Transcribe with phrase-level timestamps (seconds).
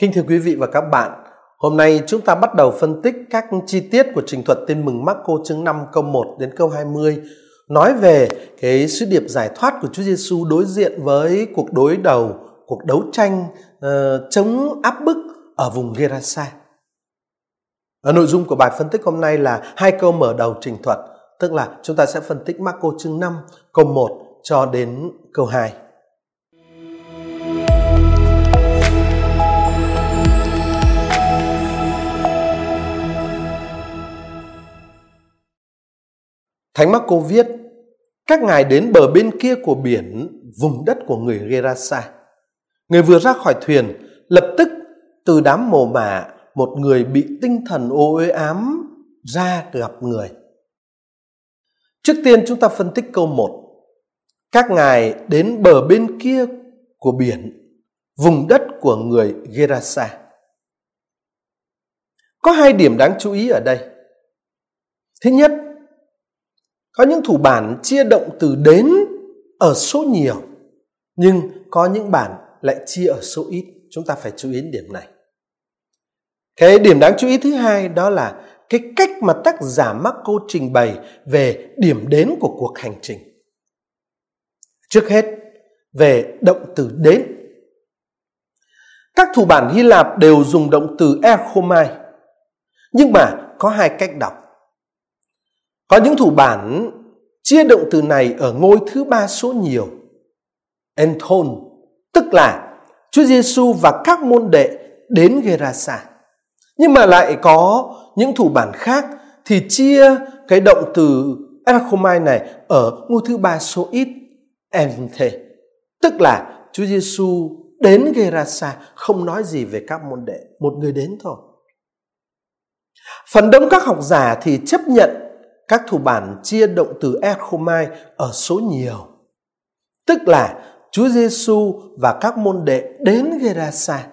[0.00, 1.24] Kính thưa quý vị và các bạn,
[1.58, 4.84] hôm nay chúng ta bắt đầu phân tích các chi tiết của trình thuật tin
[4.84, 7.22] mừng Marco chương 5 câu 1 đến câu 20
[7.68, 11.96] nói về cái sứ điệp giải thoát của Chúa Giêsu đối diện với cuộc đối
[11.96, 12.36] đầu,
[12.66, 13.44] cuộc đấu tranh
[13.86, 13.90] uh,
[14.30, 15.16] chống áp bức
[15.56, 16.52] ở vùng Gerasa.
[18.02, 20.76] Ở nội dung của bài phân tích hôm nay là hai câu mở đầu trình
[20.82, 20.98] thuật,
[21.40, 23.36] tức là chúng ta sẽ phân tích Marco chương 5
[23.72, 24.10] câu 1
[24.42, 25.72] cho đến câu 2.
[36.74, 37.46] Thánh Marco viết,
[38.26, 40.28] các ngài đến bờ bên kia của biển,
[40.60, 42.10] vùng đất của người Gerasa.
[42.88, 43.92] Người vừa ra khỏi thuyền,
[44.28, 44.68] lập tức
[45.24, 48.88] từ đám mồ mả, một người bị tinh thần ô uế ám
[49.22, 50.30] ra gặp người.
[52.02, 53.60] Trước tiên chúng ta phân tích câu 1.
[54.52, 56.46] Các ngài đến bờ bên kia
[56.98, 57.60] của biển,
[58.16, 60.20] vùng đất của người Gerasa.
[62.42, 63.78] Có hai điểm đáng chú ý ở đây.
[65.22, 65.52] Thứ nhất,
[66.96, 68.88] có những thủ bản chia động từ đến
[69.58, 70.42] ở số nhiều,
[71.16, 73.64] nhưng có những bản lại chia ở số ít.
[73.90, 75.08] Chúng ta phải chú ý đến điểm này.
[76.56, 80.32] Cái điểm đáng chú ý thứ hai đó là cái cách mà tác giả Marco
[80.48, 83.18] trình bày về điểm đến của cuộc hành trình.
[84.88, 85.24] Trước hết,
[85.92, 87.22] về động từ đến.
[89.14, 91.90] Các thủ bản Hy Lạp đều dùng động từ erchomai,
[92.92, 94.43] nhưng mà có hai cách đọc.
[95.94, 96.90] Có những thủ bản
[97.42, 99.88] chia động từ này ở ngôi thứ ba số nhiều.
[100.96, 101.46] Enthon,
[102.12, 102.76] tức là
[103.10, 104.78] Chúa Giêsu và các môn đệ
[105.08, 106.04] đến Gerasa.
[106.78, 109.06] Nhưng mà lại có những thủ bản khác
[109.44, 110.16] thì chia
[110.48, 114.08] cái động từ Erachomai này ở ngôi thứ ba số ít
[114.70, 115.30] Enthe,
[116.02, 117.50] tức là Chúa Giêsu
[117.80, 121.36] đến Gerasa không nói gì về các môn đệ, một người đến thôi.
[123.32, 125.23] Phần đông các học giả thì chấp nhận
[125.68, 127.86] các thủ bản chia động từ Erchomai
[128.16, 129.06] ở số nhiều.
[130.06, 134.06] Tức là Chúa Giêsu và các môn đệ đến Gerasa.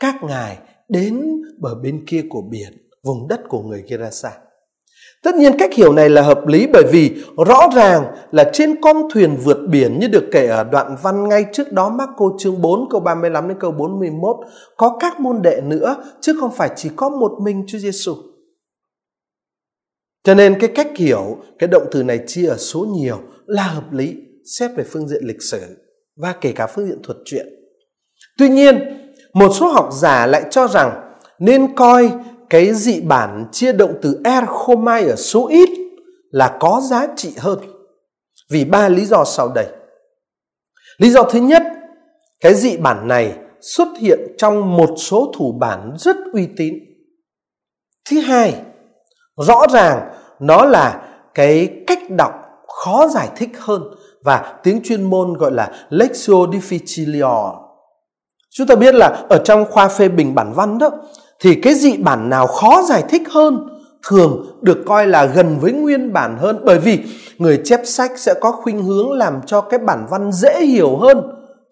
[0.00, 2.72] Các ngài đến bờ bên kia của biển,
[3.04, 4.30] vùng đất của người Gerasa.
[5.22, 8.96] Tất nhiên cách hiểu này là hợp lý bởi vì rõ ràng là trên con
[9.14, 12.88] thuyền vượt biển như được kể ở đoạn văn ngay trước đó Marco chương 4
[12.90, 14.36] câu 35 đến câu 41
[14.76, 18.14] có các môn đệ nữa chứ không phải chỉ có một mình Chúa Giêsu.
[20.28, 23.92] Cho nên cái cách hiểu cái động từ này chia ở số nhiều là hợp
[23.92, 24.14] lý
[24.58, 25.60] xét về phương diện lịch sử
[26.16, 27.46] và kể cả phương diện thuật truyện.
[28.38, 28.78] Tuy nhiên,
[29.34, 32.12] một số học giả lại cho rằng nên coi
[32.50, 35.68] cái dị bản chia động từ er khomai ở số ít
[36.30, 37.58] là có giá trị hơn.
[38.50, 39.66] Vì ba lý do sau đây.
[40.98, 41.62] Lý do thứ nhất,
[42.40, 46.74] cái dị bản này xuất hiện trong một số thủ bản rất uy tín.
[48.10, 48.54] Thứ hai,
[49.36, 51.02] rõ ràng nó là
[51.34, 52.32] cái cách đọc
[52.68, 53.82] khó giải thích hơn
[54.24, 57.54] và tiếng chuyên môn gọi là lexio difficilior.
[58.50, 60.90] Chúng ta biết là ở trong khoa phê bình bản văn đó,
[61.40, 63.68] thì cái dị bản nào khó giải thích hơn
[64.08, 66.60] thường được coi là gần với nguyên bản hơn.
[66.64, 67.04] Bởi vì
[67.38, 71.20] người chép sách sẽ có khuynh hướng làm cho cái bản văn dễ hiểu hơn,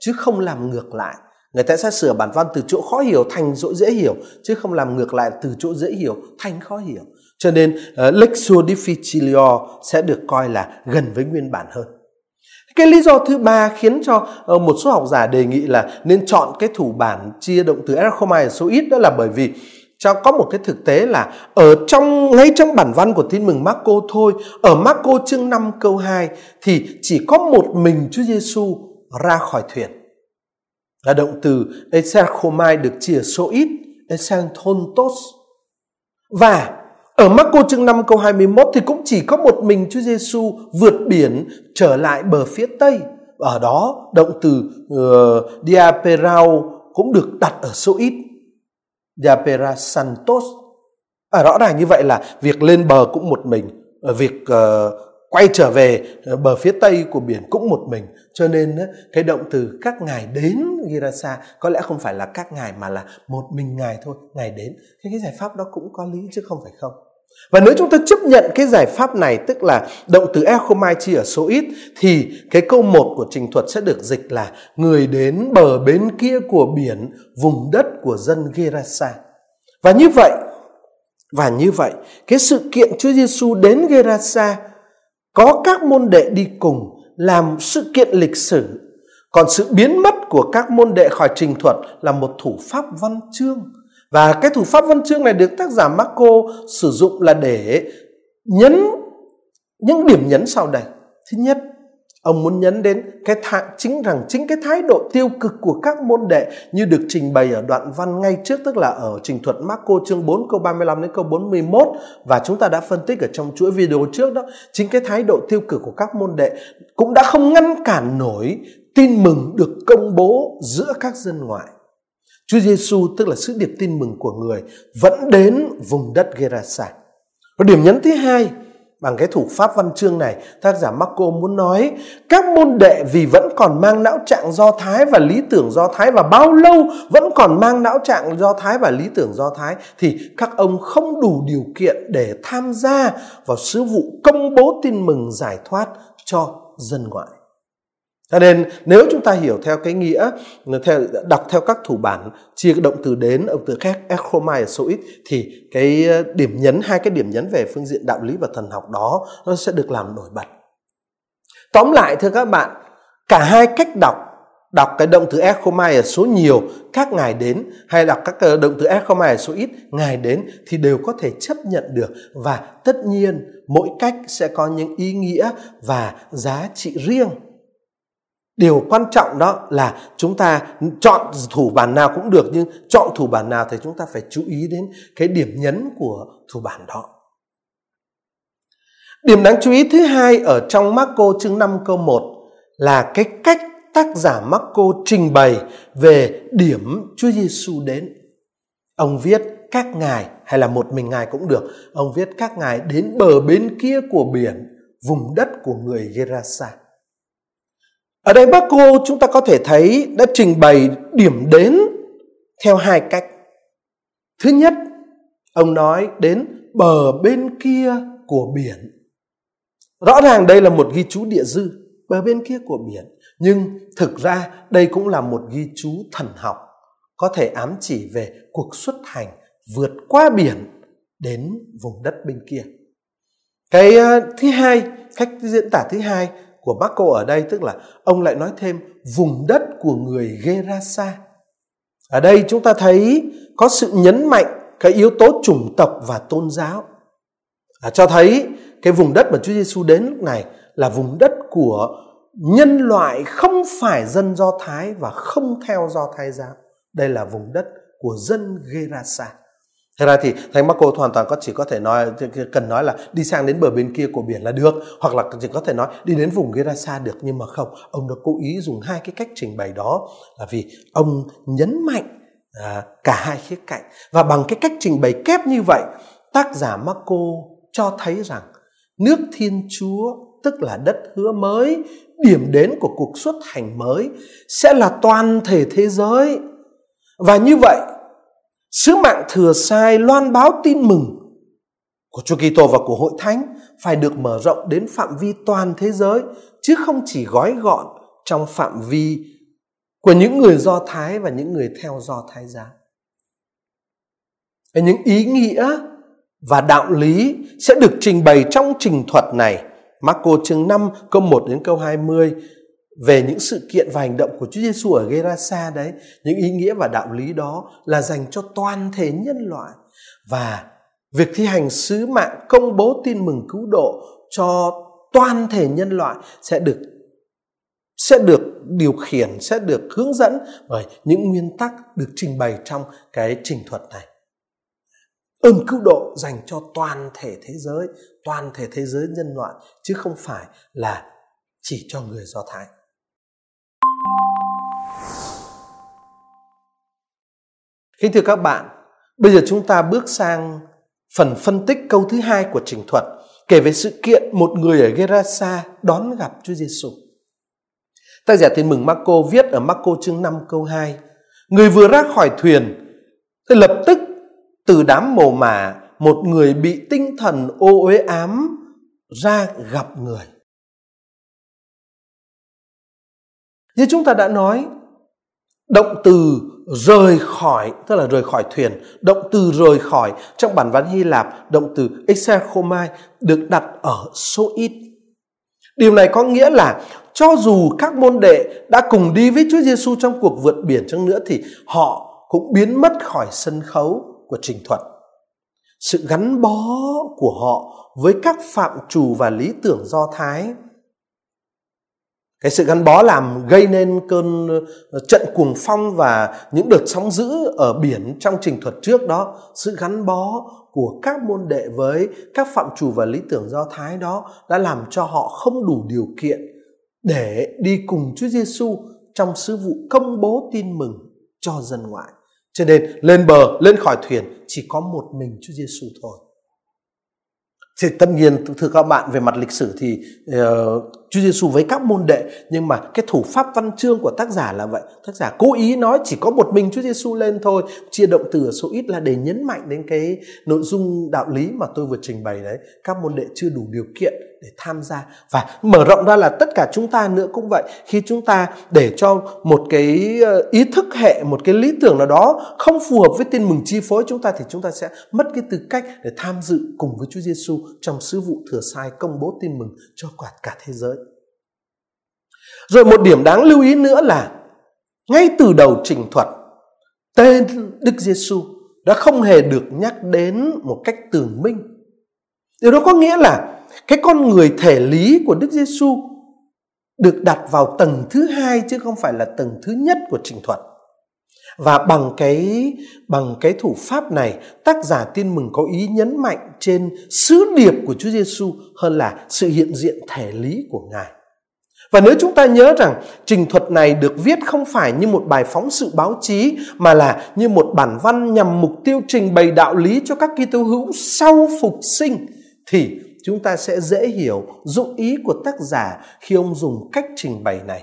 [0.01, 1.15] chứ không làm ngược lại.
[1.53, 4.55] Người ta sẽ sửa bản văn từ chỗ khó hiểu thành chỗ dễ hiểu, chứ
[4.55, 7.03] không làm ngược lại từ chỗ dễ hiểu thành khó hiểu
[7.39, 11.85] cho nên uh, Lexio Difficilio sẽ được coi là gần với nguyên bản hơn.
[12.77, 16.01] Cái lý do thứ ba khiến cho uh, một số học giả đề nghị là
[16.05, 19.53] nên chọn cái thủ bản chia động từ Erchomai số ít đó là bởi vì
[19.99, 23.47] cho có một cái thực tế là ở trong ngay trong bản văn của tin
[23.47, 24.33] mừng Marco thôi,
[24.63, 26.29] ở Marco chương 5 câu 2
[26.63, 28.77] thì chỉ có một mình Chúa Giêsu
[29.25, 29.91] ra khỏi thuyền.
[31.05, 33.69] Là động từ Eserchomai được chia số ít,
[34.09, 35.13] Esenthontos.
[36.31, 36.86] Và
[37.17, 40.95] ở Marco chương 5 câu 21 thì cũng chỉ có một mình Chúa Giêsu vượt
[41.09, 43.01] biển trở lại bờ phía tây.
[43.39, 44.63] Ở đó động từ
[44.95, 48.13] uh, diaperao cũng được đặt ở số ít.
[49.23, 50.45] Diapera santos.
[51.31, 53.65] À, rõ ràng như vậy là việc lên bờ cũng một mình,
[54.03, 54.93] ở việc uh,
[55.31, 56.05] quay trở về
[56.43, 58.79] bờ phía tây của biển cũng một mình cho nên
[59.13, 62.89] cái động từ các ngài đến Girasa có lẽ không phải là các ngài mà
[62.89, 66.29] là một mình ngài thôi ngài đến thế cái giải pháp đó cũng có lý
[66.33, 66.93] chứ không phải không
[67.51, 70.95] và nếu chúng ta chấp nhận cái giải pháp này, tức là động từ echomai
[70.99, 71.65] chỉ ở số ít,
[71.99, 76.17] thì cái câu một của trình thuật sẽ được dịch là người đến bờ bên
[76.19, 77.11] kia của biển,
[77.43, 79.15] vùng đất của dân Gerasa.
[79.83, 80.31] Và như vậy,
[81.33, 81.93] và như vậy,
[82.27, 84.57] cái sự kiện Chúa Giêsu đến Gerasa,
[85.35, 88.65] có các môn đệ đi cùng làm sự kiện lịch sử
[89.37, 92.85] Còn sự biến mất của các môn đệ khỏi trình thuật là một thủ pháp
[93.01, 93.73] văn chương.
[94.17, 97.91] Và cái thủ pháp văn chương này được tác giả Marco sử dụng là để
[98.45, 98.87] nhấn
[99.79, 100.83] những điểm nhấn sau đây.
[101.31, 101.59] Thứ nhất,
[102.23, 105.81] ông muốn nhấn đến cái thạ, chính rằng chính cái thái độ tiêu cực của
[105.83, 109.19] các môn đệ như được trình bày ở đoạn văn ngay trước tức là ở
[109.23, 111.89] trình thuật Marco chương 4 câu 35 đến câu 41
[112.25, 114.43] và chúng ta đã phân tích ở trong chuỗi video trước đó
[114.73, 116.53] chính cái thái độ tiêu cực của các môn đệ
[116.97, 118.61] cũng đã không ngăn cản nổi
[118.95, 121.67] tin mừng được công bố giữa các dân ngoại.
[122.47, 124.63] Chúa Giêsu tức là sứ điệp tin mừng của người
[125.01, 126.89] vẫn đến vùng đất Gerasa.
[127.59, 128.51] Và điểm nhấn thứ hai
[129.01, 131.93] bằng cái thủ pháp văn chương này, tác giả Marco muốn nói
[132.29, 135.89] các môn đệ vì vẫn còn mang não trạng do Thái và lý tưởng do
[135.89, 139.51] Thái và bao lâu vẫn còn mang não trạng do Thái và lý tưởng do
[139.57, 143.13] Thái thì các ông không đủ điều kiện để tham gia
[143.47, 145.89] vào sứ vụ công bố tin mừng giải thoát
[146.25, 147.29] cho dân ngoại.
[148.31, 150.31] Cho nên nếu chúng ta hiểu theo cái nghĩa
[150.85, 154.67] theo đọc theo các thủ bản chia động từ đến động từ khác echromai ở
[154.67, 158.23] số ít thì cái ờ, điểm nhấn hai cái điểm nhấn về phương diện đạo
[158.23, 160.47] lý và thần học đó nó sẽ được làm nổi bật.
[161.73, 162.71] Tóm lại thưa các bạn,
[163.29, 164.17] cả hai cách đọc
[164.73, 166.63] đọc cái động từ echromai ở số nhiều
[166.93, 170.47] các ngài đến hay đọc các ờ, động từ echromai ở số ít ngài đến
[170.69, 174.97] thì đều có thể chấp nhận được và tất nhiên mỗi cách sẽ có những
[174.97, 175.51] ý nghĩa
[175.83, 177.29] và giá trị riêng
[178.57, 180.63] điều quan trọng đó là chúng ta
[181.01, 184.23] chọn thủ bản nào cũng được nhưng chọn thủ bản nào thì chúng ta phải
[184.31, 187.05] chú ý đến cái điểm nhấn của thủ bản đó
[189.27, 193.25] điểm đáng chú ý thứ hai ở trong Marco chương 5 câu 1 là cái
[193.45, 193.61] cách
[193.95, 195.61] tác giả Marco trình bày
[195.95, 198.15] về điểm Chúa Giêsu đến.
[198.97, 201.63] Ông viết các ngài hay là một mình ngài cũng được,
[201.93, 204.77] ông viết các ngài đến bờ bên kia của biển,
[205.07, 206.67] vùng đất của người Gerasa.
[208.27, 211.79] Ở đây bác cô chúng ta có thể thấy đã trình bày điểm đến
[212.65, 213.25] theo hai cách.
[214.43, 214.75] Thứ nhất,
[215.53, 217.95] ông nói đến bờ bên kia
[218.27, 219.09] của biển.
[220.07, 221.71] Rõ ràng đây là một ghi chú địa dư,
[222.09, 223.05] bờ bên kia của biển.
[223.39, 226.57] Nhưng thực ra đây cũng là một ghi chú thần học,
[227.17, 229.29] có thể ám chỉ về cuộc xuất hành
[229.77, 230.81] vượt qua biển
[231.19, 232.63] đến vùng đất bên kia.
[233.71, 234.83] Cái ờ, thứ hai,
[235.17, 236.29] cách diễn tả thứ hai
[236.67, 237.75] của Marco ở đây tức là
[238.05, 238.81] ông lại nói thêm
[239.17, 241.19] vùng đất của người Gerasa.
[242.11, 243.23] Ở đây chúng ta thấy
[243.57, 246.85] có sự nhấn mạnh cái yếu tố chủng tộc và tôn giáo.
[247.81, 248.49] À, cho thấy
[248.83, 251.89] cái vùng đất mà Chúa Giêsu đến lúc này là vùng đất của
[252.55, 256.53] nhân loại không phải dân Do Thái và không theo Do Thái giáo.
[256.95, 257.67] Đây là vùng đất
[257.99, 259.27] của dân Gerasa
[260.01, 262.07] thế ra thì Thánh Marco hoàn toàn có chỉ có thể nói
[262.53, 265.25] cần nói là đi sang đến bờ bên kia của biển là được hoặc là
[265.41, 268.39] chỉ có thể nói đi đến vùng Gerasa được nhưng mà không ông đã cố
[268.43, 272.17] ý dùng hai cái cách trình bày đó là vì ông nhấn mạnh
[272.63, 273.83] à, cả hai khía cạnh.
[274.13, 275.83] Và bằng cái cách trình bày kép như vậy
[276.33, 277.17] tác giả Marco
[277.73, 278.43] cho thấy rằng
[278.99, 281.85] nước Thiên Chúa tức là đất hứa mới
[282.25, 284.11] điểm đến của cuộc xuất hành mới
[284.49, 286.39] sẽ là toàn thể thế giới.
[287.19, 287.81] Và như vậy
[288.71, 291.19] Sứ mạng thừa sai loan báo tin mừng
[292.11, 295.75] của Chúa Kitô và của hội thánh phải được mở rộng đến phạm vi toàn
[295.77, 296.21] thế giới,
[296.63, 297.87] chứ không chỉ gói gọn
[298.25, 299.25] trong phạm vi
[300.01, 302.67] của những người Do Thái và những người theo Do Thái giáo.
[304.75, 305.79] Những ý nghĩa
[306.41, 309.65] và đạo lý sẽ được trình bày trong trình thuật này.
[310.01, 312.35] Marco chương 5 câu 1 đến câu 20
[313.07, 315.93] về những sự kiện và hành động của Chúa Giêsu ở Gerasa đấy,
[316.25, 319.73] những ý nghĩa và đạo lý đó là dành cho toàn thể nhân loại.
[320.31, 320.65] Và
[321.13, 324.73] việc thi hành sứ mạng công bố tin mừng cứu độ cho
[325.13, 326.79] toàn thể nhân loại sẽ được
[327.97, 330.39] sẽ được điều khiển sẽ được hướng dẫn
[330.69, 334.07] bởi những nguyên tắc được trình bày trong cái trình thuật này.
[335.41, 337.87] Ơn cứu độ dành cho toàn thể thế giới
[338.25, 341.05] toàn thể thế giới nhân loại chứ không phải là
[341.63, 342.67] chỉ cho người do thái.
[348.01, 348.69] Kính thưa các bạn,
[349.19, 350.61] bây giờ chúng ta bước sang
[351.17, 353.05] phần phân tích câu thứ hai của trình thuật
[353.49, 356.89] kể về sự kiện một người ở Gerasa đón gặp Chúa Giêsu.
[358.27, 360.99] Tác giả tin mừng Marco viết ở Marco chương 5 câu 2
[361.49, 362.87] Người vừa ra khỏi thuyền
[363.49, 363.99] thì lập tức
[364.67, 368.59] từ đám mồ mả một người bị tinh thần ô uế ám
[369.23, 370.27] ra gặp người.
[373.77, 374.67] Như chúng ta đã nói,
[375.69, 380.71] động từ rời khỏi, tức là rời khỏi thuyền, động từ rời khỏi, trong bản
[380.71, 382.89] văn hy lạp, động từ exerchomai
[383.21, 384.73] được đặt ở số ít
[385.77, 386.81] điều này có nghĩa là
[387.13, 390.85] cho dù các môn đệ đã cùng đi với Chúa Giêsu trong cuộc vượt biển
[390.89, 394.81] chăng nữa thì họ cũng biến mất khỏi sân khấu của trình thuật.
[395.81, 396.57] Sự gắn bó
[397.17, 400.55] của họ với các phạm trù và lý tưởng do thái
[402.41, 404.49] cái sự gắn bó làm gây nên cơn
[404.91, 409.09] ờ, trận cuồng phong và những đợt sóng dữ ở biển trong trình thuật trước
[409.09, 413.49] đó sự gắn bó của các môn đệ với các phạm trù và lý tưởng
[413.49, 416.41] do thái đó đã làm cho họ không đủ điều kiện
[417.03, 418.79] để đi cùng Chúa Giêsu
[419.15, 420.93] trong sứ vụ công bố tin mừng
[421.41, 422.13] cho dân ngoại.
[422.53, 426.19] Cho nên lên bờ, lên khỏi thuyền chỉ có một mình Chúa Giêsu thôi.
[427.83, 429.99] Thì tất nhiên thưa các bạn về mặt lịch sử thì
[430.31, 434.11] uh, Chúa Giêsu với các môn đệ nhưng mà cái thủ pháp văn chương của
[434.11, 434.83] tác giả là vậy.
[435.07, 438.23] Tác giả cố ý nói chỉ có một mình Chúa Giêsu lên thôi, chia động
[438.33, 441.67] từ ở số ít là để nhấn mạnh đến cái nội dung đạo lý mà
[441.75, 442.59] tôi vừa trình bày đấy.
[442.85, 446.29] Các môn đệ chưa đủ điều kiện để tham gia và mở rộng ra là
[446.29, 450.43] tất cả chúng ta nữa cũng vậy khi chúng ta để cho một cái ờ,
[450.51, 453.63] ý thức hệ một cái lý tưởng nào đó không phù hợp với tin mừng
[453.65, 456.61] chi phối chúng ta thì chúng ta sẽ mất cái tư cách để tham dự
[456.79, 460.29] cùng với Chúa Giêsu trong sứ vụ thừa sai công bố tin mừng cho cả
[460.43, 460.97] cả thế giới.
[462.69, 464.33] Rồi một điểm đáng lưu ý nữa là
[465.09, 466.29] ngay từ đầu trình thuật
[467.17, 467.47] tên
[467.81, 468.45] Đức Giêsu
[468.85, 471.63] đã không hề được nhắc đến một cách tường minh.
[472.63, 475.97] Điều đó có nghĩa là cái con người thể lý của Đức Giêsu
[476.99, 480.39] được đặt vào tầng thứ hai chứ không phải là tầng thứ nhất của trình
[480.43, 480.59] thuật.
[481.59, 482.73] Và bằng cái
[483.09, 487.55] bằng cái thủ pháp này, tác giả Tin mừng có ý nhấn mạnh trên sứ
[487.57, 491.16] điệp của Chúa Giêsu hơn là sự hiện diện thể lý của Ngài.
[491.97, 495.25] Và nếu chúng ta nhớ rằng trình thuật này được viết không phải như một
[495.29, 499.35] bài phóng sự báo chí mà là như một bản văn nhằm mục tiêu trình
[499.35, 502.27] bày đạo lý cho các Kitô hữu sau phục sinh
[502.71, 507.05] thì chúng ta sẽ dễ hiểu dụng ý của tác giả khi ông dùng cách
[507.17, 507.83] trình bày này.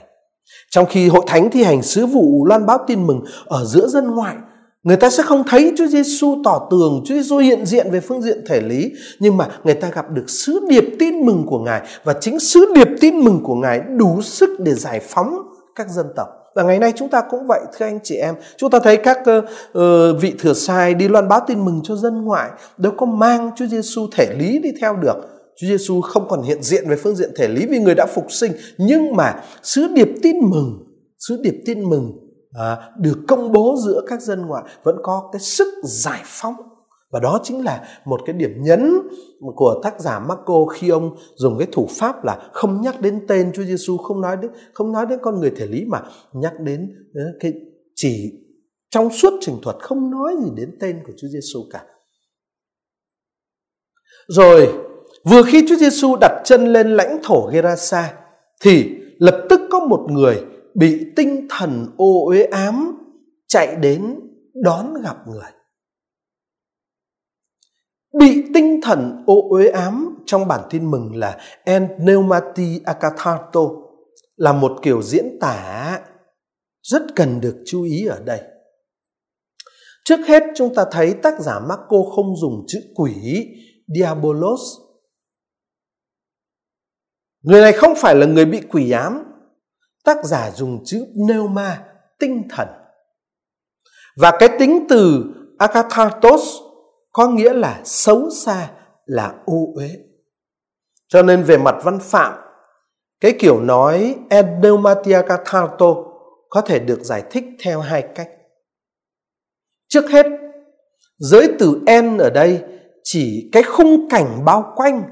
[0.72, 4.12] Trong khi hội thánh thi hành sứ vụ loan báo tin mừng ở giữa dân
[4.12, 4.36] ngoại,
[4.84, 8.22] người ta sẽ không thấy Chúa Giêsu tỏ tường, Chúa Giêsu hiện diện về phương
[8.22, 11.82] diện thể lý, nhưng mà người ta gặp được sứ điệp tin mừng của Ngài
[12.04, 15.38] và chính sứ điệp tin mừng của Ngài đủ sức để giải phóng
[15.76, 16.28] các dân tộc.
[16.56, 19.18] Và ngày nay chúng ta cũng vậy thưa anh chị em, chúng ta thấy các
[19.20, 23.52] uh, vị thừa sai đi loan báo tin mừng cho dân ngoại, đâu có mang
[23.56, 25.16] Chúa Giêsu thể lý đi theo được
[25.56, 28.32] Chúa Giêsu không còn hiện diện về phương diện thể lý vì người đã phục
[28.32, 30.80] sinh nhưng mà sứ điệp tin mừng
[31.20, 32.23] sứ điệp tin mừng
[32.54, 36.56] à, được công bố giữa các dân ngoại vẫn có cái sức giải phóng
[37.12, 38.94] và đó chính là một cái điểm nhấn
[39.56, 43.52] của tác giả Marco khi ông dùng cái thủ pháp là không nhắc đến tên
[43.56, 46.02] Chúa Giêsu, không nói đến không nói đến con người thể lý mà
[46.34, 47.54] nhắc đến ờ, cái
[47.96, 48.32] chỉ
[48.90, 51.86] trong suốt trình thuật không nói gì đến tên của Chúa Giêsu cả.
[54.28, 54.74] Rồi
[55.24, 58.14] Vừa khi Chúa Giêsu đặt chân lên lãnh thổ Gerasa
[58.62, 60.44] thì lập tức có một người
[60.76, 62.98] bị tinh thần ô uế ám
[63.48, 64.20] chạy đến
[64.54, 65.52] đón gặp người.
[68.20, 73.62] Bị tinh thần ô uế ám trong bản tin mừng là Pneumati Akatharto
[74.36, 76.02] là một kiểu diễn tả
[76.82, 78.42] rất cần được chú ý ở đây.
[80.06, 83.48] Trước hết chúng ta thấy tác giả Marco không dùng chữ quỷ,
[83.96, 84.62] Diabolos
[87.42, 89.24] Người này không phải là người bị quỷ ám.
[90.04, 91.84] Tác giả dùng chữ pneuma,
[92.20, 92.68] tinh thần.
[94.18, 95.24] Và cái tính từ
[95.58, 96.42] akathartos
[97.12, 98.72] có nghĩa là xấu xa,
[99.06, 99.90] là ô uế.
[101.08, 102.34] Cho nên về mặt văn phạm,
[103.20, 105.96] cái kiểu nói pneumatia katharto
[106.50, 108.30] có thể được giải thích theo hai cách.
[109.88, 110.26] Trước hết,
[111.18, 112.64] giới từ n ở đây
[113.04, 115.04] chỉ cái khung cảnh bao quanh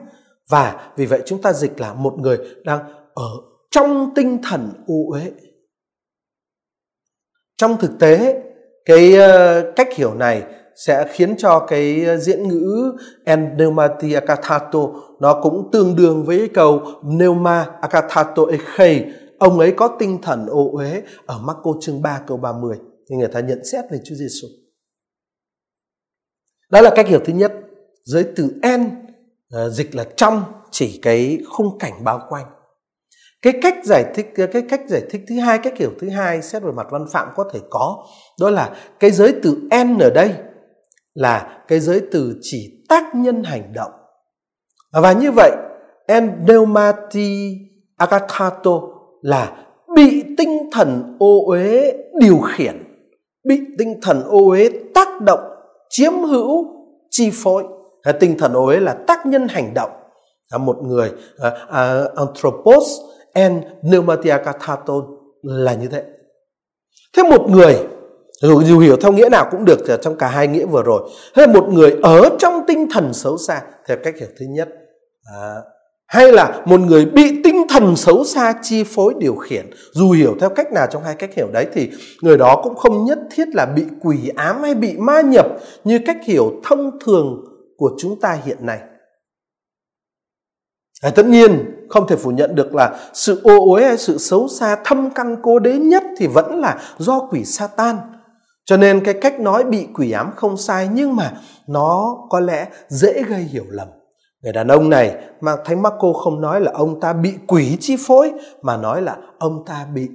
[0.50, 2.80] và vì vậy chúng ta dịch là một người đang
[3.14, 3.32] ở
[3.72, 5.32] trong tinh thần u uế
[7.62, 8.44] trong thực tế,
[8.86, 10.44] cái ờ, cách hiểu này
[10.76, 14.80] sẽ khiến cho cái diễn ngữ enneumati akathato
[15.20, 19.06] nó cũng tương đương với câu neuma akathato eche
[19.40, 22.78] ông ấy có tinh thần ô uế ở Marco chương 3 câu 30
[23.10, 24.48] thì người ta nhận xét về Chúa Giêsu.
[26.70, 27.54] Đó là cách hiểu thứ nhất.
[28.04, 28.90] Giới từ en
[29.52, 32.46] ờ, dịch là trong, chỉ cái khung cảnh bao quanh
[33.42, 36.64] cái cách giải thích cái cách giải thích thứ hai cách hiểu thứ hai xét
[36.64, 38.06] về mặt văn phạm có thể có
[38.42, 40.34] đó là cái giới từ n ở đây
[41.14, 43.92] là cái giới từ chỉ tác nhân hành động.
[44.94, 45.52] Và như vậy
[46.08, 47.58] en pneumati
[49.22, 52.84] là bị tinh thần ô uế điều khiển
[53.48, 55.40] bị tinh thần ô uế tác động
[55.90, 56.66] chiếm hữu
[57.10, 57.64] chi phối.
[58.20, 59.92] Tinh thần ô uế là tác nhân hành động.
[60.60, 62.84] Một người uh, uh, anthropos
[63.34, 65.06] en pneumatia kathaton
[65.44, 66.04] là như thế.
[67.18, 67.76] Thế một người
[68.42, 71.10] dù hiểu theo nghĩa nào cũng được trong cả hai nghĩa vừa rồi.
[71.34, 74.70] Hay một người ở trong tinh thần xấu xa theo cách hiểu thứ nhất.
[75.36, 75.56] À,
[76.12, 80.36] hay là một người bị tinh thần xấu xa chi phối điều khiển dù hiểu
[80.40, 81.90] theo cách nào trong hai cách hiểu đấy thì
[82.22, 85.46] người đó cũng không nhất thiết là bị quỷ ám hay bị ma nhập
[85.84, 87.46] như cách hiểu thông thường
[87.78, 88.80] của chúng ta hiện nay
[91.02, 94.48] à, tất nhiên không thể phủ nhận được là sự ô uế hay sự xấu
[94.48, 97.98] xa thâm căn cố đế nhất thì vẫn là do quỷ Satan
[98.66, 101.34] cho nên cái cách nói bị quỷ ám không sai nhưng mà
[101.68, 103.88] nó có lẽ dễ gây hiểu lầm
[104.44, 107.96] Người đàn ông này mà Thánh Marco không nói là ông ta bị quỷ chi
[108.00, 108.32] phối
[108.62, 110.10] mà nói là ông ta bị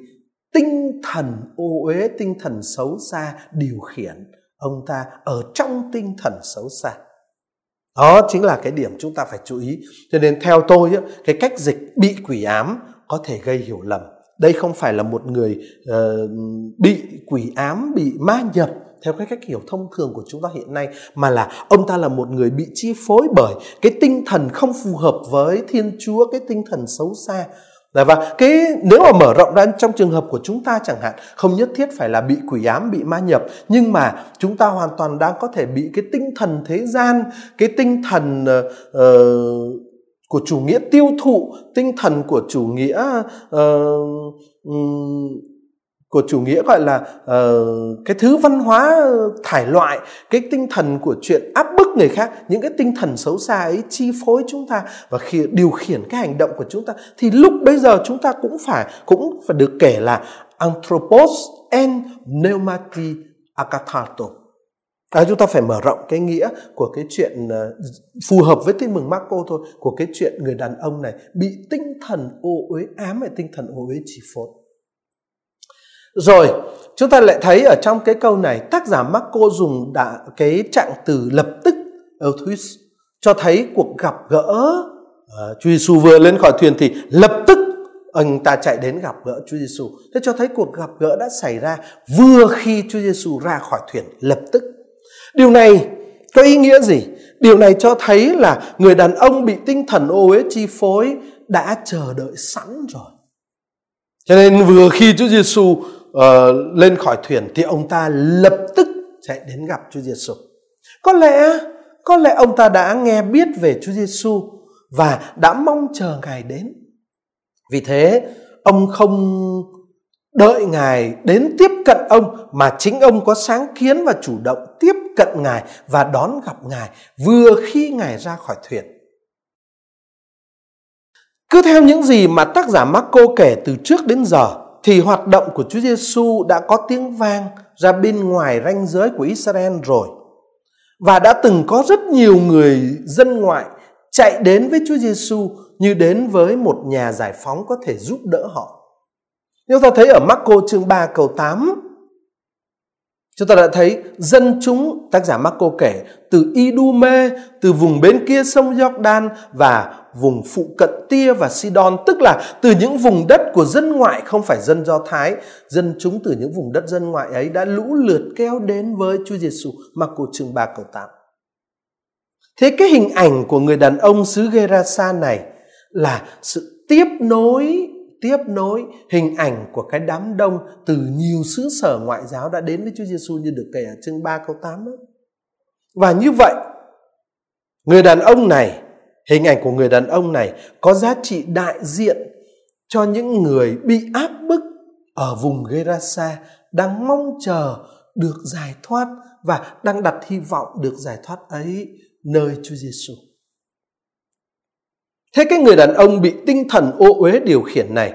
[0.54, 4.32] tinh thần ô uế, tinh thần xấu xa điều khiển.
[4.56, 6.94] Ông ta ở trong tinh thần xấu xa.
[7.96, 9.78] Đó chính là cái điểm chúng ta phải chú ý.
[10.12, 10.90] Cho nên theo tôi,
[11.24, 14.00] cái cách dịch bị quỷ ám có thể gây hiểu lầm.
[14.38, 15.58] Đây không phải là một người
[15.90, 16.30] uh,
[16.78, 18.70] bị quỷ ám, bị ma nhập
[19.04, 21.96] theo cái cách hiểu thông thường của chúng ta hiện nay mà là ông ta
[21.96, 25.96] là một người bị chi phối bởi cái tinh thần không phù hợp với Thiên
[25.98, 27.46] Chúa, cái tinh thần xấu xa.
[28.04, 31.14] Và cái nếu mà mở rộng ra trong trường hợp của chúng ta chẳng hạn
[31.36, 34.66] không nhất thiết phải là bị quỷ ám bị ma nhập nhưng mà chúng ta
[34.66, 37.22] hoàn toàn đang có thể bị cái tinh thần thế gian
[37.58, 38.44] cái tinh thần
[38.90, 39.82] uh,
[40.28, 43.22] của chủ nghĩa tiêu thụ tinh thần của chủ nghĩa
[43.56, 45.55] uh, um,
[46.08, 49.98] của chủ nghĩa gọi là uh, cái thứ văn hóa ờ, thải loại
[50.30, 53.62] cái tinh thần của chuyện áp bức người khác những cái tinh thần xấu xa
[53.62, 56.92] ấy chi phối chúng ta và khi điều khiển cái hành động của chúng ta
[57.18, 60.24] thì lúc bây giờ chúng ta cũng phải cũng phải được kể là
[60.58, 61.30] anthropos
[61.70, 63.14] en pneumati
[63.54, 64.24] akathato
[65.10, 67.76] À, chúng ta phải mở rộng cái nghĩa của cái chuyện uh,
[68.28, 71.48] phù hợp với tin mừng Marco thôi của cái chuyện người đàn ông này bị
[71.70, 74.48] tinh thần ô uế ám hay tinh thần ô uế chi phối
[76.16, 76.48] rồi,
[76.96, 80.64] chúng ta lại thấy ở trong cái câu này tác giả Marco dùng đã cái
[80.72, 81.74] trạng từ lập tức
[82.20, 82.60] Euthus
[83.20, 84.82] cho thấy cuộc gặp gỡ
[85.24, 87.58] uh, Chúa Giêsu vừa lên khỏi thuyền thì lập tức
[88.12, 89.90] ông ta chạy đến gặp gỡ Chúa Giêsu.
[90.14, 91.78] Thế cho thấy cuộc gặp gỡ đã xảy ra
[92.18, 94.62] vừa khi Chúa Giêsu ra khỏi thuyền lập tức.
[95.34, 95.88] Điều này
[96.34, 97.06] có ý nghĩa gì?
[97.40, 101.16] Điều này cho thấy là người đàn ông bị tinh thần ô uế chi phối
[101.48, 103.10] đã chờ đợi sẵn rồi.
[104.24, 105.76] Cho nên vừa khi Chúa Giêsu
[106.18, 108.88] uh, lên khỏi thuyền thì ông ta lập tức
[109.22, 110.34] chạy đến gặp Chúa Giêsu.
[111.02, 111.58] Có lẽ
[112.04, 114.42] có lẽ ông ta đã nghe biết về Chúa Giêsu
[114.90, 116.72] và đã mong chờ ngài đến.
[117.72, 118.28] Vì thế,
[118.64, 119.42] ông không
[120.34, 124.58] đợi ngài đến tiếp cận ông mà chính ông có sáng kiến và chủ động
[124.80, 126.90] tiếp cận ngài và đón gặp ngài
[127.26, 128.84] vừa khi ngài ra khỏi thuyền.
[131.50, 135.26] Cứ theo những gì mà tác giả Marco kể từ trước đến giờ thì hoạt
[135.26, 137.44] động của Chúa Giêsu đã có tiếng vang
[137.76, 140.08] ra bên ngoài ranh giới của Israel rồi.
[141.00, 143.64] Và đã từng có rất nhiều người dân ngoại
[144.10, 148.20] chạy đến với Chúa Giêsu như đến với một nhà giải phóng có thể giúp
[148.24, 148.82] đỡ họ.
[149.68, 151.85] Nếu ta thấy ở Marco chương 3 câu 8
[153.38, 158.26] Chúng ta đã thấy dân chúng, tác giả Marco kể, từ Idume, từ vùng bên
[158.26, 163.26] kia sông Jordan và vùng phụ cận Tia và Sidon, tức là từ những vùng
[163.28, 165.34] đất của dân ngoại không phải dân Do Thái,
[165.68, 169.18] dân chúng từ những vùng đất dân ngoại ấy đã lũ lượt kéo đến với
[169.26, 169.70] Chúa Giêsu.
[169.94, 171.08] Marco chương 3 câu 8.
[172.60, 175.40] Thế cái hình ảnh của người đàn ông xứ Gerasa này
[175.90, 177.88] là sự tiếp nối
[178.20, 182.60] tiếp nối hình ảnh của cái đám đông từ nhiều xứ sở ngoại giáo đã
[182.60, 184.92] đến với Chúa Giêsu như được kể ở chương 3 câu 8 đó.
[185.94, 186.54] Và như vậy,
[187.84, 188.82] người đàn ông này,
[189.30, 192.16] hình ảnh của người đàn ông này có giá trị đại diện
[192.88, 194.60] cho những người bị áp bức
[195.14, 196.38] ở vùng Gerasa
[196.72, 197.76] đang mong chờ
[198.14, 199.08] được giải thoát
[199.44, 201.88] và đang đặt hy vọng được giải thoát ấy
[202.24, 203.12] nơi Chúa Giêsu.
[205.36, 208.14] Thế cái người đàn ông bị tinh thần ô uế điều khiển này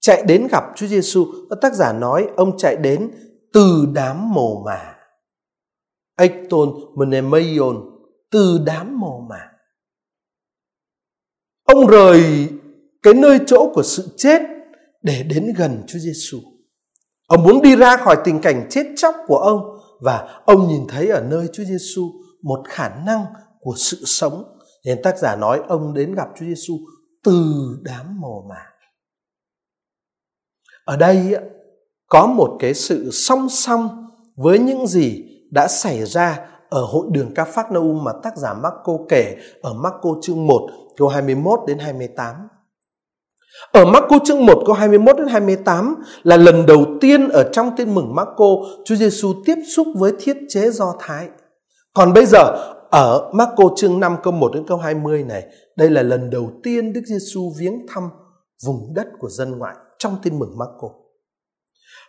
[0.00, 1.26] chạy đến gặp Chúa Giêsu,
[1.60, 3.10] tác giả nói ông chạy đến
[3.52, 4.94] từ đám mồ mả.
[6.18, 7.76] Ecton Mnemeion
[8.30, 9.50] từ đám mồ mả.
[11.64, 12.48] Ông rời
[13.02, 14.42] cái nơi chỗ của sự chết
[15.02, 16.38] để đến gần Chúa Giêsu.
[17.26, 19.60] Ông muốn đi ra khỏi tình cảnh chết chóc của ông
[20.00, 22.02] và ông nhìn thấy ở nơi Chúa Giêsu
[22.42, 23.24] một khả năng
[23.60, 24.55] của sự sống
[24.86, 26.74] nên tác giả nói ông đến gặp Chúa Giêsu
[27.24, 27.42] từ
[27.82, 28.62] đám mồ mả.
[30.84, 31.36] Ở đây
[32.08, 33.88] có một cái sự song song
[34.36, 38.54] với những gì đã xảy ra ở hội đường Ca Phác Na mà tác giả
[38.54, 42.34] Marco kể ở Marco chương 1 câu 21 đến 28.
[43.72, 47.94] Ở Marco chương 1 câu 21 đến 28 là lần đầu tiên ở trong tin
[47.94, 48.46] mừng Marco,
[48.84, 51.28] Chúa Giêsu tiếp xúc với thiết chế Do Thái.
[51.94, 55.44] Còn bây giờ ở Marco chương 5 câu 1 đến câu 20 này,
[55.76, 58.10] đây là lần đầu tiên Đức Giêsu viếng thăm
[58.66, 60.88] vùng đất của dân ngoại trong tin mừng Marco.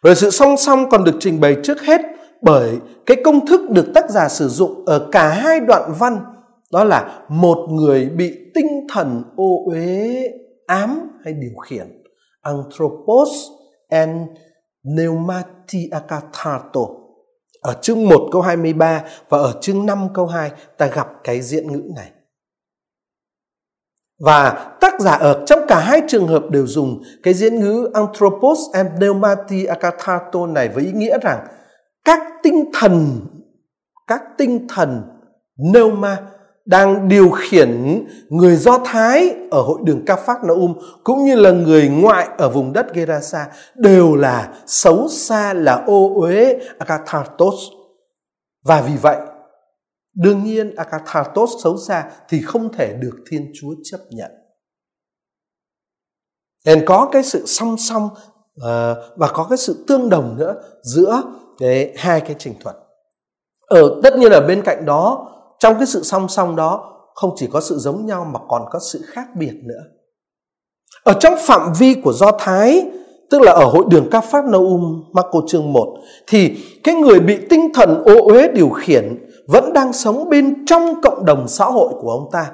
[0.04, 2.02] Rồi sự song song còn được trình bày trước hết
[2.42, 6.20] bởi cái công thức được tác giả sử dụng ở cả hai đoạn văn
[6.72, 10.24] đó là một người bị tinh thần ô uế
[10.68, 12.04] ám hay điều khiển
[12.42, 13.30] anthropos
[13.90, 14.28] and
[14.84, 17.07] pneumatiakatharto
[17.62, 21.72] ở chương 1 câu 23 và ở chương 5 câu 2 ta gặp cái diễn
[21.72, 22.12] ngữ này.
[24.20, 28.60] Và tác giả ở trong cả hai trường hợp đều dùng cái diễn ngữ anthropos
[28.74, 31.48] and pneumati pneumatiakatharto này với ý nghĩa rằng
[32.06, 33.26] các tinh thần,
[34.08, 35.04] các tinh thần
[35.72, 36.18] pneuma
[36.68, 41.36] đang điều khiển người Do Thái ở hội đường Ca Phác Na Um cũng như
[41.36, 47.56] là người ngoại ở vùng đất Gerasa đều là xấu xa là ô uế Akathartos.
[48.64, 49.18] Và vì vậy,
[50.16, 54.32] đương nhiên Akathartos xấu xa thì không thể được Thiên Chúa chấp nhận.
[56.66, 58.10] Nên có cái sự song song
[58.62, 61.22] ờ, và có cái sự tương đồng nữa giữa
[61.60, 62.76] cái hai cái trình thuật.
[63.68, 67.48] Ở tất nhiên là bên cạnh đó trong cái sự song song đó không chỉ
[67.52, 69.82] có sự giống nhau mà còn có sự khác biệt nữa.
[71.04, 72.92] Ở trong phạm vi của Do Thái,
[73.30, 77.38] tức là ở hội đường các Pháp Naum, Marco chương 1, thì cái người bị
[77.50, 81.94] tinh thần ô uế điều khiển vẫn đang sống bên trong cộng đồng xã hội
[82.02, 82.52] của ông ta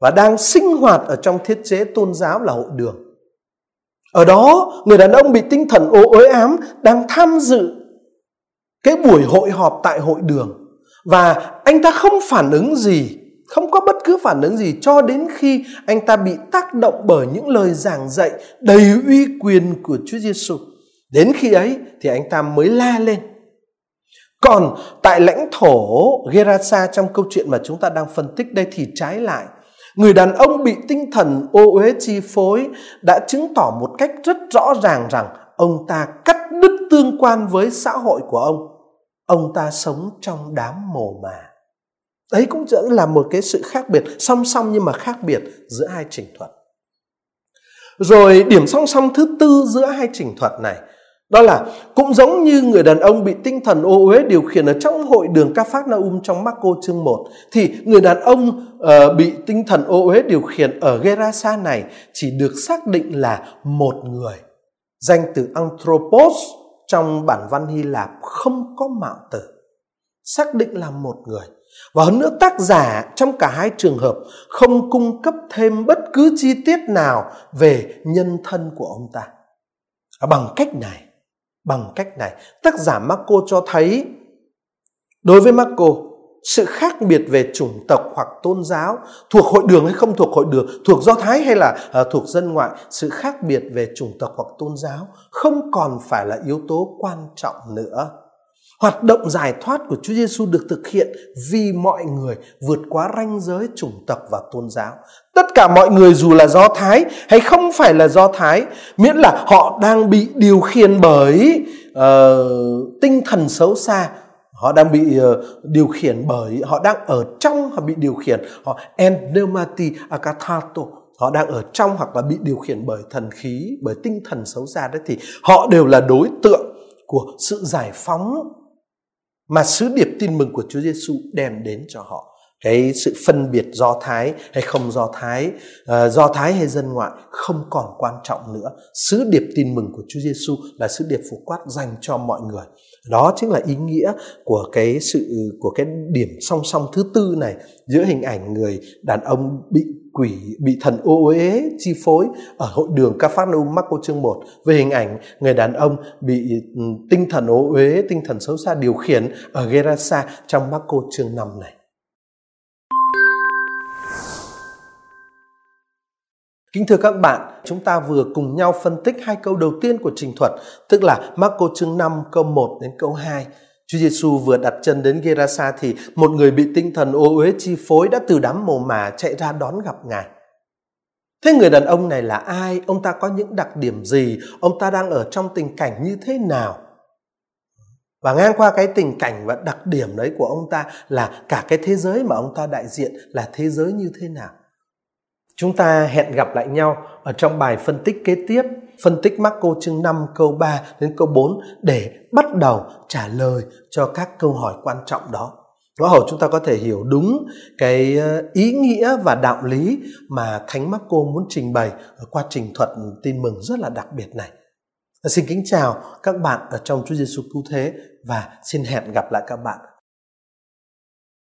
[0.00, 2.96] và đang sinh hoạt ở trong thiết chế tôn giáo là hội đường.
[4.12, 7.74] Ở đó, người đàn ông bị tinh thần ô uế ám đang tham dự
[8.82, 10.63] cái buổi hội họp tại hội đường
[11.04, 15.02] và anh ta không phản ứng gì, không có bất cứ phản ứng gì cho
[15.02, 19.82] đến khi anh ta bị tác động bởi những lời giảng dạy đầy uy quyền
[19.82, 20.58] của Chúa Giêsu.
[21.12, 23.20] Đến khi ấy thì anh ta mới la lên.
[24.40, 25.88] Còn tại lãnh thổ
[26.32, 29.44] Gerasa trong câu chuyện mà chúng ta đang phân tích đây thì trái lại.
[29.96, 32.68] Người đàn ông bị tinh thần ô uế chi phối
[33.02, 37.46] đã chứng tỏ một cách rất rõ ràng rằng ông ta cắt đứt tương quan
[37.46, 38.73] với xã hội của ông
[39.26, 41.50] ông ta sống trong đám mồ mà
[42.32, 45.42] đấy cũng sẽ là một cái sự khác biệt song song nhưng mà khác biệt
[45.68, 46.50] giữa hai trình thuật.
[47.98, 50.76] Rồi điểm song song thứ tư giữa hai trình thuật này
[51.30, 54.66] đó là cũng giống như người đàn ông bị tinh thần ô uế điều khiển
[54.66, 58.20] ở trong hội đường Ca Phác Na Um trong Marco chương 1 thì người đàn
[58.20, 62.86] ông uh, bị tinh thần ô uế điều khiển ở Gerasa này chỉ được xác
[62.86, 64.36] định là một người.
[65.00, 66.34] Danh từ anthropos
[66.86, 69.42] trong bản văn Hy Lạp không có mạo tử.
[70.24, 71.46] Xác định là một người.
[71.94, 74.16] Và hơn nữa tác giả trong cả hai trường hợp
[74.48, 79.28] không cung cấp thêm bất cứ chi tiết nào về nhân thân của ông ta.
[80.20, 81.04] À, bằng cách này,
[81.64, 84.06] bằng cách này, tác giả Marco cho thấy
[85.22, 85.86] đối với Marco
[86.44, 88.98] sự khác biệt về chủng tộc hoặc tôn giáo
[89.30, 92.26] thuộc hội đường hay không thuộc hội đường thuộc do thái hay là uh, thuộc
[92.26, 96.38] dân ngoại sự khác biệt về chủng tộc hoặc tôn giáo không còn phải là
[96.46, 98.10] yếu tố quan trọng nữa.
[98.80, 101.08] Hoạt động giải thoát của Chúa Giêsu được thực hiện
[101.52, 102.36] vì mọi người
[102.68, 104.92] vượt quá ranh giới chủng tộc và tôn giáo.
[105.34, 108.62] Tất cả mọi người dù là do thái hay không phải là do thái
[108.96, 114.08] miễn là họ đang bị điều khiển bởi uh, tinh thần xấu xa
[114.54, 115.24] họ đang bị uh,
[115.62, 118.40] điều khiển bởi họ đang ở trong họ bị điều khiển.
[118.64, 120.82] Họ pneumati akathato
[121.18, 124.46] họ đang ở trong hoặc là bị điều khiển bởi thần khí bởi tinh thần
[124.46, 125.02] xấu xa đấy.
[125.06, 128.34] Thì họ đều là đối tượng của sự giải phóng
[129.48, 132.33] mà sứ điệp tin mừng của Chúa Giêsu đem đến cho họ
[132.64, 135.50] cái sự phân biệt do thái hay không do thái
[135.82, 138.70] uh, do thái hay dân ngoại không còn quan trọng nữa.
[138.94, 142.40] Sứ điệp tin mừng của Chúa Giêsu là sứ điệp phổ quát dành cho mọi
[142.40, 142.64] người.
[143.10, 144.12] Đó chính là ý nghĩa
[144.44, 147.54] của cái sự của cái điểm song song thứ tư này
[147.86, 152.26] giữa hình ảnh người đàn ông bị quỷ bị thần ô uế chi phối
[152.58, 156.82] ở hội đường capernaum Marco chương 1 về hình ảnh người đàn ông bị ừ,
[157.10, 161.34] tinh thần ô uế tinh thần xấu xa điều khiển ở Gerasa trong Marco chương
[161.34, 161.72] 5 này.
[166.74, 169.98] Kính thưa các bạn, chúng ta vừa cùng nhau phân tích hai câu đầu tiên
[169.98, 170.52] của trình thuật,
[170.88, 173.46] tức là Marco chương 5 câu 1 đến câu 2.
[173.86, 177.52] Chúa Giêsu vừa đặt chân đến Gerasa thì một người bị tinh thần ô uế
[177.58, 180.26] chi phối đã từ đám mồ mả chạy ra đón gặp Ngài.
[181.44, 182.80] Thế người đàn ông này là ai?
[182.86, 184.38] Ông ta có những đặc điểm gì?
[184.60, 186.78] Ông ta đang ở trong tình cảnh như thế nào?
[188.22, 191.64] Và ngang qua cái tình cảnh và đặc điểm đấy của ông ta là cả
[191.68, 194.50] cái thế giới mà ông ta đại diện là thế giới như thế nào?
[195.56, 198.62] Chúng ta hẹn gặp lại nhau ở trong bài phân tích kế tiếp,
[199.04, 203.62] phân tích Marco chương 5 câu 3 đến câu 4 để bắt đầu trả lời
[203.90, 205.52] cho các câu hỏi quan trọng đó.
[206.00, 207.46] Ngõ hầu chúng ta có thể hiểu đúng
[207.78, 212.44] cái ờ, ý nghĩa và đạo lý mà Thánh Marco muốn trình bày ở qua
[212.50, 212.88] trình thuật
[213.22, 214.50] tin mừng rất là đặc biệt này.
[215.24, 217.92] Xin kính chào các bạn ở trong Chúa Giêsu cứu thế
[218.24, 219.78] và xin hẹn gặp lại các bạn